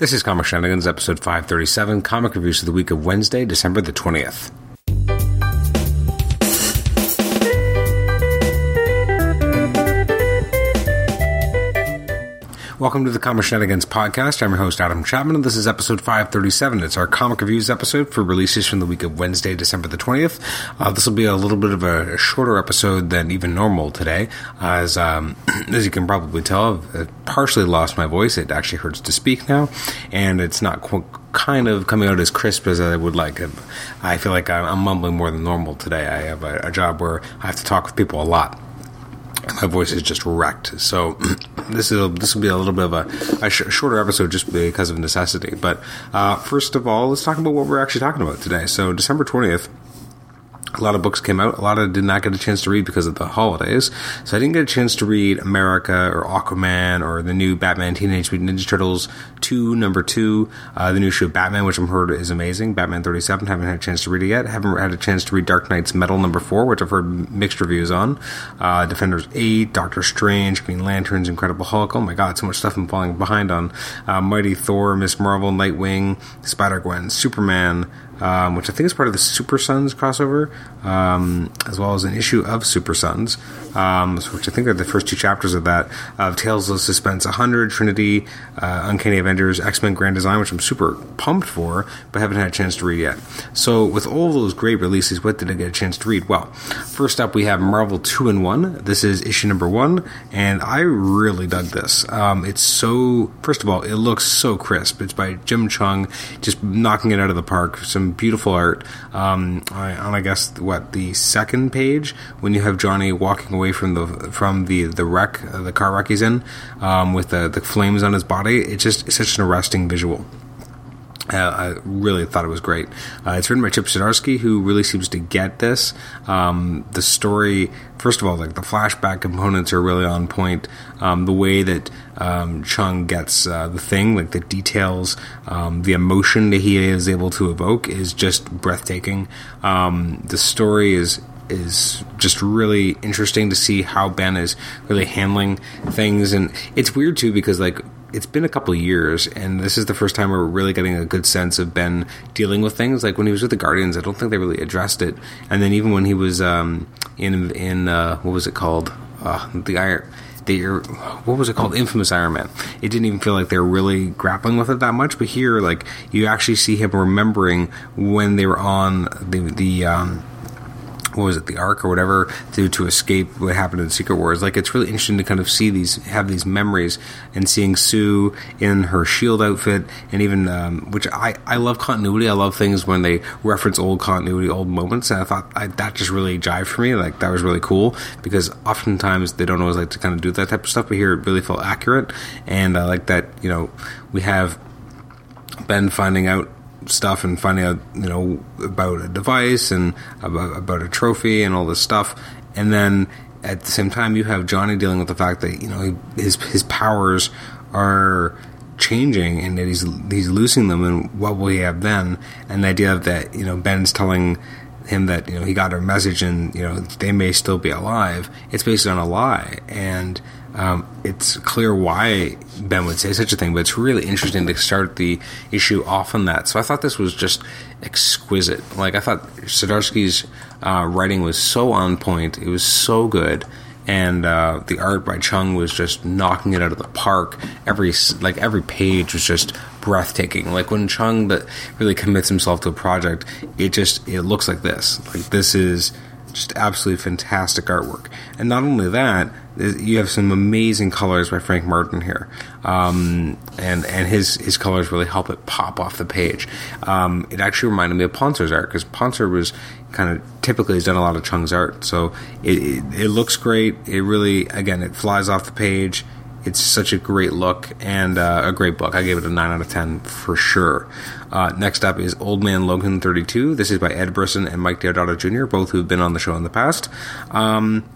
[0.00, 3.92] This is Comic Shenanigans, episode 537, comic reviews of the week of Wednesday, December the
[3.92, 4.50] 20th.
[12.80, 14.40] Welcome to the Comic Shenanigans podcast.
[14.40, 16.82] I'm your host, Adam Chapman, and this is episode 537.
[16.82, 20.40] It's our comic reviews episode for releases from the week of Wednesday, December the 20th.
[20.78, 24.30] Uh, this will be a little bit of a, shorter episode than even normal today,
[24.62, 25.36] as um,
[25.68, 28.38] as you can probably tell, I've partially lost my voice.
[28.38, 29.68] It actually hurts to speak now,
[30.10, 30.80] and it's not
[31.32, 33.42] kind of coming out as crisp as I would like.
[34.02, 36.06] I feel like I'm mumbling more than normal today.
[36.06, 38.58] I have a, a job where I have to talk with people a lot
[39.60, 40.80] my voice is just wrecked.
[40.80, 41.12] So
[41.70, 44.52] this is this will be a little bit of a, a sh- shorter episode just
[44.52, 45.54] because of necessity.
[45.54, 45.80] But
[46.12, 48.66] uh, first of all, let's talk about what we're actually talking about today.
[48.66, 49.68] So December twentieth
[50.74, 51.58] a lot of books came out.
[51.58, 53.90] A lot of did not get a chance to read because of the holidays.
[54.24, 57.94] So I didn't get a chance to read America or Aquaman or the new Batman
[57.94, 59.08] Teenage Mutant Ninja Turtles
[59.40, 62.74] 2, number 2, uh, the new show Batman, which I'm heard is amazing.
[62.74, 64.46] Batman 37, haven't had a chance to read it yet.
[64.46, 67.60] Haven't had a chance to read Dark Nights Metal number 4, which I've heard mixed
[67.60, 68.18] reviews on.
[68.58, 71.96] Uh, Defenders 8, Doctor Strange, Green Lanterns, Incredible Hulk.
[71.96, 73.72] Oh my god, so much stuff I'm falling behind on.
[74.06, 79.08] Uh, Mighty Thor, Miss Marvel, Nightwing, Spider Gwen, Superman, um, which I think is part
[79.08, 80.50] of the Super Sons crossover,
[80.84, 83.38] um, as well as an issue of Super Sons,
[83.74, 87.24] um, which I think are the first two chapters of that, of Tales of Suspense
[87.24, 88.26] 100, Trinity,
[88.58, 92.48] uh, Uncanny Avengers, X Men Grand Design, which I'm super pumped for, but haven't had
[92.48, 93.18] a chance to read yet.
[93.52, 96.28] So, with all those great releases, what did I get a chance to read?
[96.28, 98.84] Well, first up, we have Marvel 2 in 1.
[98.84, 102.08] This is issue number 1, and I really dug this.
[102.10, 105.00] Um, it's so, first of all, it looks so crisp.
[105.00, 106.10] It's by Jim Cheung,
[106.40, 107.78] just knocking it out of the park.
[107.78, 108.84] Some beautiful art.
[109.12, 113.94] Um, on I guess what the second page when you have Johnny walking away from
[113.94, 116.42] the from the the wreck, uh, the car wreck he's in,
[116.80, 118.60] um, with the the flames on his body.
[118.60, 120.24] It's just it's such an arresting visual.
[121.32, 122.88] Uh, I really thought it was great.
[123.24, 125.94] Uh, it's written by Chip Zdarsky, who really seems to get this.
[126.26, 130.66] Um, the story, first of all, like the flashback components are really on point.
[131.00, 135.92] Um, the way that um, Cheung gets uh, the thing, like the details, um, the
[135.92, 139.28] emotion that he is able to evoke, is just breathtaking.
[139.62, 144.54] Um, the story is is just really interesting to see how Ben is
[144.88, 145.56] really handling
[145.90, 147.80] things, and it's weird too because like
[148.12, 151.04] it's been a couple years, and this is the first time we're really getting a
[151.04, 153.02] good sense of Ben dealing with things.
[153.02, 155.14] Like when he was with the Guardians, I don't think they really addressed it.
[155.48, 156.86] And then even when he was um,
[157.18, 160.10] in in uh, what was it called, uh, the Iron.
[160.46, 160.64] The,
[161.26, 161.74] what was it called?
[161.76, 162.48] Infamous Iron Man.
[162.80, 165.60] It didn't even feel like they were really grappling with it that much, but here,
[165.60, 170.24] like you actually see him remembering when they were on the the um,
[171.14, 174.42] what was it, the Ark or whatever, to to escape what happened in Secret Wars.
[174.42, 176.98] Like it's really interesting to kind of see these, have these memories,
[177.34, 182.28] and seeing Sue in her Shield outfit, and even um, which I I love continuity.
[182.28, 185.94] I love things when they reference old continuity, old moments, and I thought I, that
[185.94, 186.94] just really jived for me.
[186.94, 190.30] Like that was really cool because oftentimes they don't always like to kind of do
[190.32, 192.12] that type of stuff, but here it really felt accurate,
[192.46, 193.26] and I like that.
[193.42, 193.70] You know,
[194.12, 194.58] we have
[195.66, 196.50] Ben finding out
[196.86, 201.54] stuff and finding out you know about a device and about, about a trophy and
[201.54, 202.20] all this stuff.
[202.56, 203.08] And then
[203.42, 206.36] at the same time you have Johnny dealing with the fact that you know his
[206.36, 207.30] his powers
[207.72, 208.36] are
[208.78, 212.18] changing and that he's he's losing them and what will he have then?
[212.48, 214.38] And the idea of that you know Ben's telling
[214.86, 217.70] him that you know he got a message and you know they may still be
[217.70, 218.30] alive.
[218.50, 219.58] It's based on a lie.
[219.68, 220.20] And
[220.54, 224.54] um, it's clear why Ben would say such a thing, but it's really interesting to
[224.56, 225.20] start the
[225.52, 226.48] issue off on that.
[226.48, 227.42] So I thought this was just
[227.82, 228.76] exquisite.
[228.76, 230.26] Like I thought Zdarsky's
[230.62, 232.38] uh, writing was so on point.
[232.38, 233.44] It was so good,
[233.86, 237.38] and uh, the art by Cheung was just knocking it out of the park.
[237.66, 240.52] Every like every page was just breathtaking.
[240.52, 243.24] Like when Cheung really commits himself to a project,
[243.56, 244.98] it just it looks like this.
[245.14, 245.92] Like this is
[246.30, 248.06] just absolutely fantastic artwork.
[248.38, 252.28] And not only that, you have some amazing colors by Frank Martin here,
[252.64, 256.48] um, and and his his colors really help it pop off the page.
[256.84, 259.52] Um, it actually reminded me of Ponsor's art because Ponser was
[259.92, 262.12] kind of typically has done a lot of Cheung's art, so
[262.42, 263.76] it, it, it looks great.
[263.86, 266.04] It really again it flies off the page.
[266.44, 268.94] It's such a great look and uh, a great book.
[268.94, 270.88] I gave it a 9 out of 10 for sure.
[271.30, 273.54] Uh, next up is Old Man Logan 32.
[273.54, 276.34] This is by Ed Brisson and Mike Deodato Jr., both who've been on the show
[276.36, 276.88] in the past.
[277.30, 277.88] Um,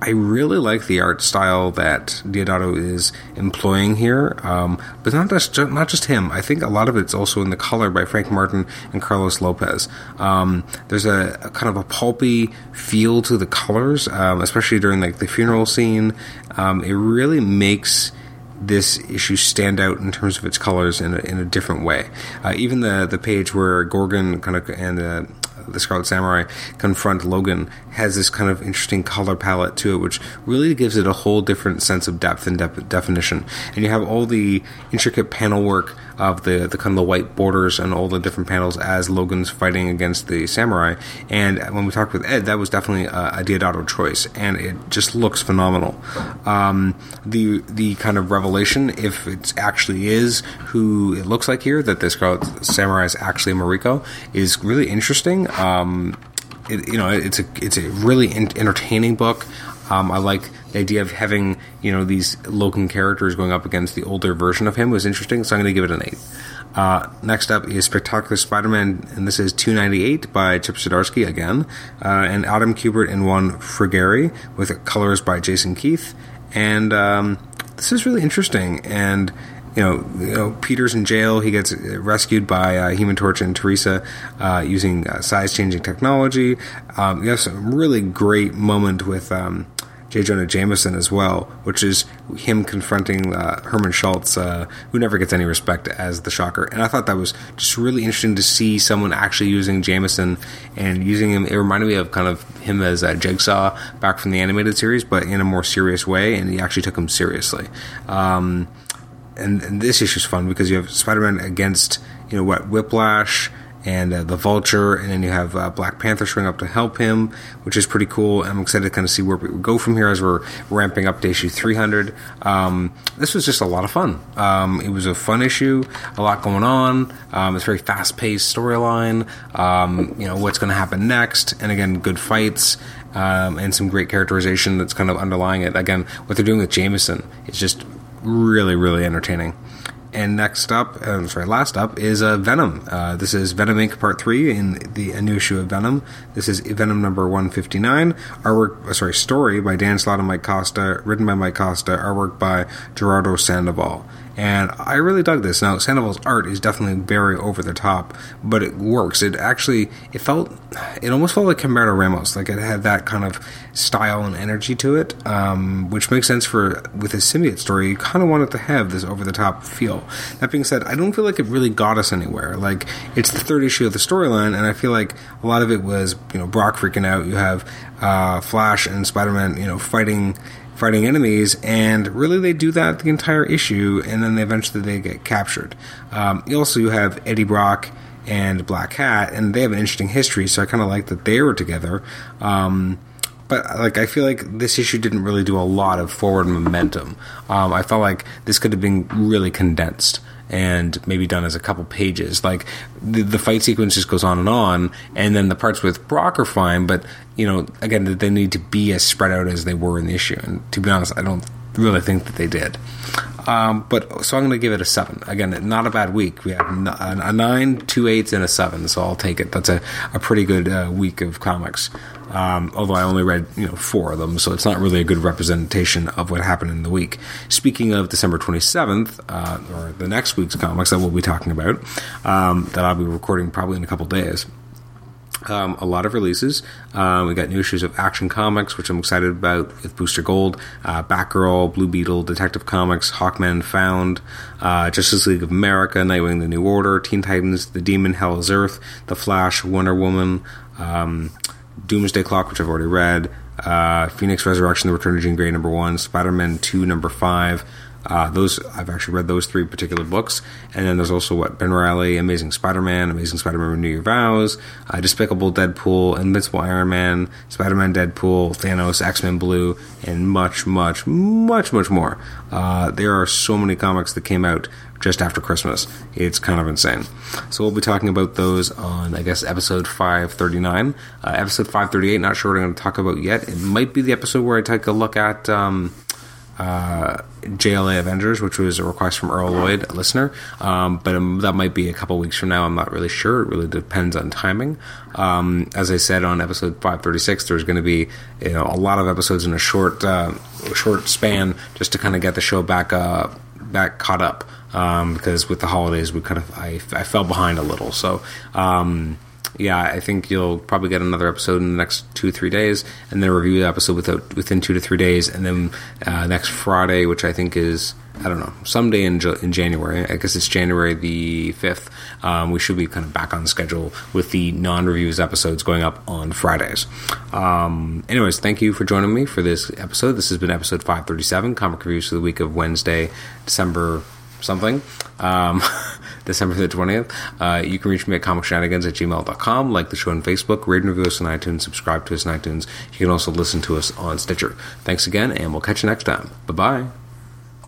[0.00, 5.56] I really like the art style that Deodato is employing here, um, but not just
[5.56, 6.30] not just him.
[6.30, 9.40] I think a lot of it's also in the color by Frank Martin and Carlos
[9.40, 9.88] Lopez.
[10.18, 15.00] Um, there's a, a, kind of a pulpy feel to the colors, um, especially during
[15.00, 16.12] like the funeral scene.
[16.58, 18.12] Um, it really makes
[18.60, 22.08] this issue stand out in terms of its colors in a, in a different way.
[22.44, 25.28] Uh, even the the page where Gorgon kind of and the
[25.68, 26.44] the Scarlet Samurai
[26.78, 31.06] confront Logan has this kind of interesting color palette to it, which really gives it
[31.06, 33.44] a whole different sense of depth and de- definition.
[33.74, 37.36] And you have all the intricate panel work of the, the kind of the white
[37.36, 40.94] borders and all the different panels as Logan's fighting against the samurai.
[41.28, 44.76] And when we talked with Ed, that was definitely a, a Deodato choice, and it
[44.88, 46.00] just looks phenomenal.
[46.44, 51.82] Um, the the kind of revelation, if it actually is who it looks like here,
[51.82, 55.50] that this Scarlet Samurai is actually Mariko, is really interesting.
[55.52, 56.16] Um,
[56.68, 59.46] it, you know, it's a it's a really in- entertaining book.
[59.90, 60.42] Um, I like
[60.72, 64.66] the idea of having you know these Logan characters going up against the older version
[64.66, 65.44] of him was interesting.
[65.44, 66.18] So I'm going to give it an eight.
[66.74, 71.64] Uh, next up is Spectacular Spider-Man, and this is 298 by Chip Zdarsky again,
[72.04, 76.14] uh, and Adam Kubert and Juan Frigeri with colors by Jason Keith.
[76.54, 77.38] And um,
[77.76, 78.84] this is really interesting.
[78.84, 79.32] And
[79.74, 81.40] you know, you know, Peter's in jail.
[81.40, 84.02] He gets rescued by uh, Human Torch and Teresa
[84.40, 86.56] uh, using uh, size-changing technology.
[86.96, 89.66] Um, you have some really great moment with um,
[90.22, 92.04] Jonah Jameson as well, which is
[92.36, 96.64] him confronting uh, Herman Schultz, uh, who never gets any respect as the Shocker.
[96.64, 100.38] And I thought that was just really interesting to see someone actually using Jameson
[100.76, 101.46] and using him.
[101.46, 105.04] It reminded me of kind of him as a Jigsaw back from the animated series,
[105.04, 107.66] but in a more serious way, and he actually took him seriously.
[108.08, 108.68] Um,
[109.36, 113.50] and, and this issue is fun because you have Spider-Man against you know what Whiplash
[113.86, 116.98] and uh, the Vulture, and then you have uh, Black Panther showing up to help
[116.98, 117.28] him,
[117.62, 118.42] which is pretty cool.
[118.42, 121.06] And I'm excited to kind of see where we go from here as we're ramping
[121.06, 122.12] up to issue 300.
[122.42, 124.20] Um, this was just a lot of fun.
[124.36, 125.84] Um, it was a fun issue,
[126.18, 127.14] a lot going on.
[127.32, 129.28] Um, it's very fast paced storyline.
[129.56, 132.76] Um, you know what's going to happen next, and again, good fights.
[133.14, 135.74] Um, and some great characterization that's kind of underlying it.
[135.74, 137.82] Again, what they're doing with Jameson is just
[138.22, 139.54] really, really entertaining.
[140.16, 142.88] And next up, uh, sorry, last up is uh, Venom.
[142.90, 144.00] Uh, this is Venom Inc.
[144.00, 146.02] Part Three in the a new issue of Venom.
[146.32, 148.14] This is Venom number one fifty nine.
[148.42, 152.38] Artwork, uh, sorry, story by Dan Slott and Mike Costa, written by Mike Costa, artwork
[152.38, 152.64] by
[152.94, 154.06] Gerardo Sandoval.
[154.38, 155.62] And I really dug this.
[155.62, 158.14] Now, Sandoval's art is definitely very over the top,
[158.44, 159.22] but it works.
[159.22, 160.52] It actually, it felt,
[161.00, 162.36] it almost felt like Humberto Ramos.
[162.36, 163.40] Like it had that kind of
[163.72, 167.96] style and energy to it, um, which makes sense for, with his symbiote story, you
[167.96, 170.05] kind of wanted to have this over the top feel.
[170.40, 172.56] That being said, I don't feel like it really got us anywhere.
[172.56, 175.70] Like, it's the third issue of the storyline, and I feel like a lot of
[175.70, 177.26] it was, you know, Brock freaking out.
[177.26, 177.68] You have
[178.00, 180.36] uh, Flash and Spider Man, you know, fighting
[180.76, 185.00] fighting enemies, and really they do that the entire issue, and then they eventually they
[185.00, 185.74] get captured.
[186.12, 187.88] Um, also, you have Eddie Brock
[188.26, 191.24] and Black Cat, and they have an interesting history, so I kind of like that
[191.24, 192.02] they were together.
[192.40, 192.98] Um,
[193.48, 197.16] but like I feel like this issue didn't really do a lot of forward momentum.
[197.48, 201.60] Um, I felt like this could have been really condensed and maybe done as a
[201.60, 202.44] couple pages.
[202.44, 202.66] Like
[203.02, 206.38] the, the, fight sequence just goes on and on, and then the parts with Brock
[206.38, 207.04] are fine, but
[207.36, 210.14] you know, again, they need to be as spread out as they were in the
[210.14, 210.38] issue.
[210.42, 211.44] And to be honest, I don't
[211.74, 212.78] really think that they did.
[213.46, 215.22] Um, but so I'm going to give it a seven.
[215.26, 216.44] Again, not a bad week.
[216.44, 218.88] We have a nine, two eights, and a seven.
[218.88, 219.52] So I'll take it.
[219.52, 219.80] That's a,
[220.12, 221.90] a pretty good uh, week of comics.
[222.30, 225.04] Um, although I only read you know four of them, so it's not really a
[225.04, 227.18] good representation of what happened in the week.
[227.48, 231.76] Speaking of December 27th, uh, or the next week's comics that we'll be talking about,
[232.24, 234.46] um, that I'll be recording probably in a couple days.
[235.48, 236.62] Um, a lot of releases.
[236.94, 240.60] Um, we got new issues of Action Comics, which I'm excited about with Booster Gold,
[240.84, 244.20] uh, Batgirl, Blue Beetle, Detective Comics, Hawkman Found,
[244.60, 248.50] uh, Justice League of America, Nightwing: The New Order, Teen Titans, The Demon, Hell is
[248.50, 250.42] Earth, The Flash, Wonder Woman.
[250.78, 251.30] Um,
[251.86, 255.70] Doomsday Clock, which I've already read, uh, Phoenix Resurrection, The Return of Jean Grey, number
[255.70, 257.64] one, Spider Man 2, number five.
[258.08, 260.42] Uh, those I've actually read those three particular books,
[260.74, 264.58] and then there's also what Ben Reilly, Amazing Spider-Man, Amazing Spider-Man Renew Your Vows,
[264.90, 271.72] uh, Despicable Deadpool, Invincible Iron Man, Spider-Man Deadpool, Thanos, X-Men Blue, and much, much, much,
[271.72, 272.18] much more.
[272.50, 274.68] Uh, there are so many comics that came out
[275.00, 275.86] just after Christmas.
[276.14, 277.04] It's kind of insane.
[277.50, 280.94] So we'll be talking about those on, I guess, episode 539.
[281.22, 283.48] Uh, episode 538, not sure what I'm going to talk about yet.
[283.48, 285.94] It might be the episode where I take a look at um,
[286.58, 290.32] uh, JLA Avengers, which was a request from Earl Lloyd, a listener.
[290.60, 292.64] Um, but um, that might be a couple weeks from now.
[292.64, 293.42] I'm not really sure.
[293.42, 294.78] It really depends on timing.
[295.14, 298.08] Um, as I said on episode 536, there's going to be
[298.40, 300.32] you know a lot of episodes in a short uh,
[300.74, 303.28] short span just to kind of get the show back uh,
[303.60, 307.58] back caught up um, because with the holidays we kind of I, I fell behind
[307.58, 307.92] a little.
[307.92, 308.22] So
[308.54, 309.18] um,
[309.58, 313.22] yeah, I think you'll probably get another episode in the next two three days, and
[313.22, 315.70] then review the episode without, within two to three days, and then
[316.06, 320.16] uh, next Friday, which I think is I don't know, someday in, in January, I
[320.16, 321.88] guess it's January the 5th,
[322.24, 325.82] um, we should be kind of back on schedule with the non reviews episodes going
[325.82, 326.86] up on Fridays.
[327.32, 330.12] Um, anyways, thank you for joining me for this episode.
[330.12, 333.10] This has been episode 537, comic reviews for the week of Wednesday,
[333.44, 334.02] December
[334.40, 334.80] something.
[335.18, 335.62] Um,
[336.26, 337.10] December the 20th.
[337.40, 340.82] Uh, you can reach me at comicshenanigans at gmail.com, like the show on Facebook, rate
[340.82, 342.66] and review us on iTunes, subscribe to us on iTunes.
[342.92, 344.50] You can also listen to us on Stitcher.
[344.84, 346.30] Thanks again, and we'll catch you next time.
[346.46, 347.05] Bye bye.